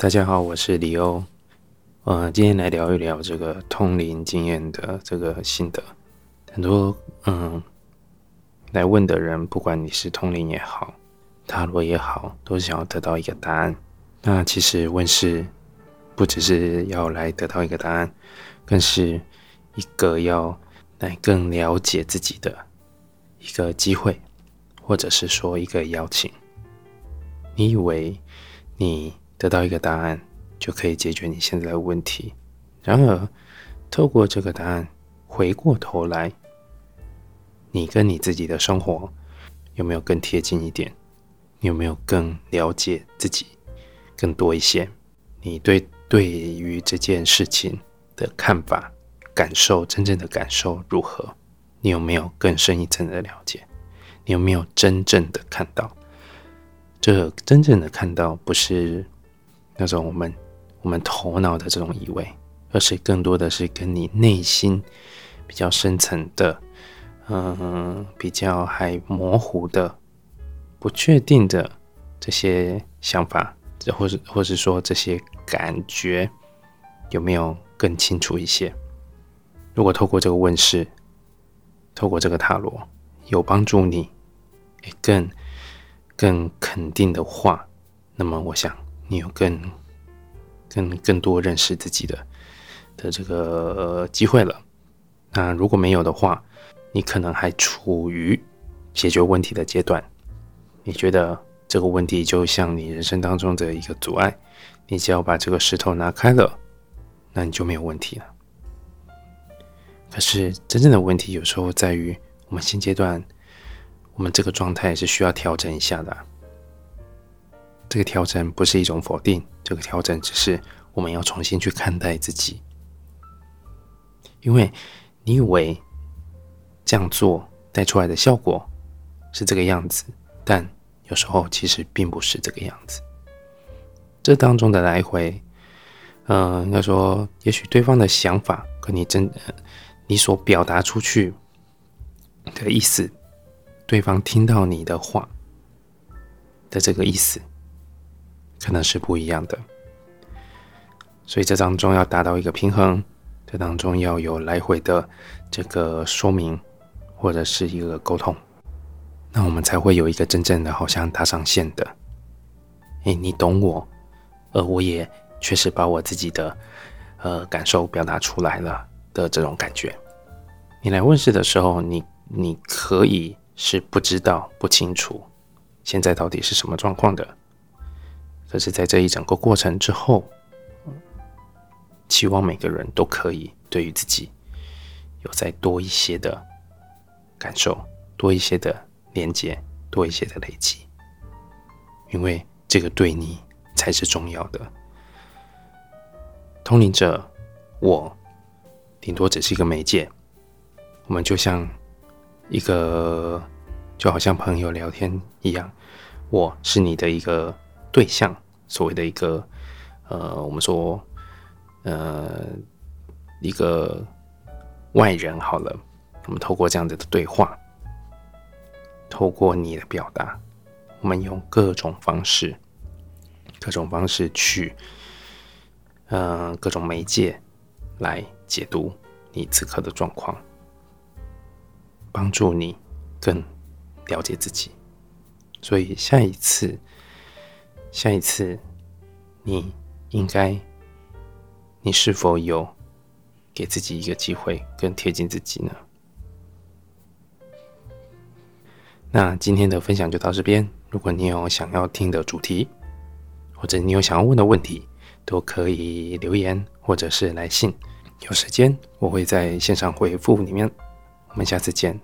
[0.00, 1.22] 大家好，我是李欧。
[2.04, 5.82] 呃，今天来聊一聊这个通灵经验的这个心得。
[6.50, 7.62] 很多嗯
[8.72, 10.94] 来问的人，不管你是通灵也好，
[11.46, 13.76] 塔罗也好，都想要得到一个答案。
[14.22, 15.46] 那其实问世
[16.16, 18.10] 不只是要来得到一个答案，
[18.64, 19.20] 更是
[19.74, 20.58] 一个要
[21.00, 22.56] 来更了解自己的
[23.38, 24.18] 一个机会，
[24.80, 26.32] 或者是说一个邀请。
[27.54, 28.18] 你以为
[28.78, 29.12] 你？
[29.40, 30.20] 得到一个答案，
[30.58, 32.34] 就可以解决你现在的问题。
[32.82, 33.26] 然而，
[33.90, 34.86] 透过这个答案，
[35.26, 36.30] 回过头来，
[37.70, 39.10] 你跟你自己的生活
[39.76, 40.92] 有没有更贴近一点？
[41.58, 43.46] 你有没有更了解自己
[44.14, 44.86] 更多一些？
[45.40, 47.80] 你对对于这件事情
[48.16, 48.92] 的看法、
[49.34, 51.34] 感受，真正的感受如何？
[51.80, 53.66] 你有没有更深一层的了解？
[54.26, 55.90] 你有没有真正的看到？
[57.00, 59.02] 这真正的看到，不是。
[59.80, 60.30] 那种我们
[60.82, 62.28] 我们头脑的这种以为，
[62.70, 64.82] 而是更多的是跟你内心
[65.46, 66.60] 比较深层的，
[67.28, 69.96] 嗯，比较还模糊的、
[70.78, 71.70] 不确定的
[72.20, 73.56] 这些想法，
[73.96, 76.30] 或是或是说这些感觉，
[77.08, 78.70] 有没有更清楚一些？
[79.72, 80.86] 如果透过这个问世，
[81.94, 82.86] 透过这个塔罗，
[83.28, 84.10] 有帮助你
[85.00, 85.26] 更
[86.16, 87.66] 更肯定的话，
[88.14, 88.76] 那么我想。
[89.10, 89.60] 你有更、
[90.72, 92.16] 更、更多认识自己的
[92.96, 94.62] 的这个机会了。
[95.32, 96.40] 那如果没有的话，
[96.92, 98.40] 你可能还处于
[98.94, 100.02] 解决问题的阶段。
[100.84, 101.36] 你觉得
[101.66, 104.38] 这个问题就像你人生当中的一个阻碍，
[104.86, 106.56] 你只要把这个石头拿开了，
[107.32, 108.24] 那你就没有问题了。
[110.08, 113.20] 可是真正的问题有时候在于，我们现阶段
[114.14, 116.16] 我们这个状态是需要调整一下的。
[117.90, 120.58] 这个调整不是一种否定，这个调整只是
[120.92, 122.62] 我们要重新去看待自己，
[124.42, 124.72] 因为
[125.24, 125.76] 你以为
[126.84, 128.64] 这样做带出来的效果
[129.32, 130.04] 是这个样子，
[130.44, 130.64] 但
[131.08, 133.02] 有时候其实并不是这个样子。
[134.22, 135.42] 这当中的来回，
[136.26, 139.28] 嗯，要说也许对方的想法跟你真
[140.06, 141.34] 你所表达出去
[142.54, 143.10] 的意思，
[143.84, 145.28] 对方听到你的话
[146.70, 147.40] 的这个意思。
[148.62, 149.58] 可能是不一样的，
[151.26, 153.02] 所以这当中要达到一个平衡，
[153.46, 155.08] 这当中要有来回的
[155.50, 156.58] 这个说明
[157.16, 158.36] 或者是一个沟通，
[159.32, 161.86] 那我们才会有一个真正的好像搭上线的，
[163.04, 163.86] 诶，你懂我，
[164.52, 165.08] 而我也
[165.40, 166.56] 确实把我自己的
[167.22, 169.96] 呃感受表达出来了的这种感觉。
[170.82, 175.22] 你来问世的时候，你你可以是不知道不清楚
[175.82, 177.26] 现在到底是什么状况的。
[178.50, 180.28] 可是，在这一整个过程之后，
[182.08, 184.28] 期望每个人都可以对于自己
[185.22, 186.44] 有再多一些的
[187.38, 187.80] 感受，
[188.16, 188.76] 多一些的
[189.12, 190.84] 连接，多一些的累积，
[192.10, 193.38] 因为这个对你
[193.76, 194.60] 才是重要的。
[196.64, 197.24] 通灵者，
[197.78, 198.12] 我
[199.00, 200.10] 顶多只是一个媒介，
[201.06, 201.68] 我们就像
[202.48, 203.40] 一个，
[203.96, 205.70] 就好像朋友聊天一样，
[206.30, 207.56] 我是你的一个。
[207.92, 208.34] 对象，
[208.68, 209.44] 所谓的一个，
[210.08, 211.04] 呃，我们说，
[211.82, 212.46] 呃，
[213.40, 214.06] 一个
[214.92, 215.76] 外人好了，
[216.26, 217.58] 我们透过这样子的对话，
[219.08, 220.38] 透过你的表达，
[221.00, 222.54] 我们用各种方式，
[223.58, 224.72] 各种方式去，
[226.06, 227.42] 呃，各种媒介
[227.98, 228.92] 来解读
[229.32, 230.36] 你此刻的状况，
[232.12, 232.76] 帮助你
[233.20, 233.42] 更
[234.06, 234.70] 了解自己。
[235.60, 236.78] 所以下一次。
[237.92, 238.58] 下一次，
[239.42, 239.72] 你
[240.10, 240.56] 应该，
[241.82, 242.66] 你是否有
[243.52, 245.72] 给自己一个机会，更贴近自己呢？
[249.10, 250.68] 那今天的分享就到这边。
[250.88, 252.68] 如果你有想要听的主题，
[253.54, 254.86] 或者你有想要问的问题，
[255.24, 257.74] 都可以留言或者是来信。
[258.20, 260.70] 有时间我会在线上回复里面。
[261.28, 261.98] 我们下次见。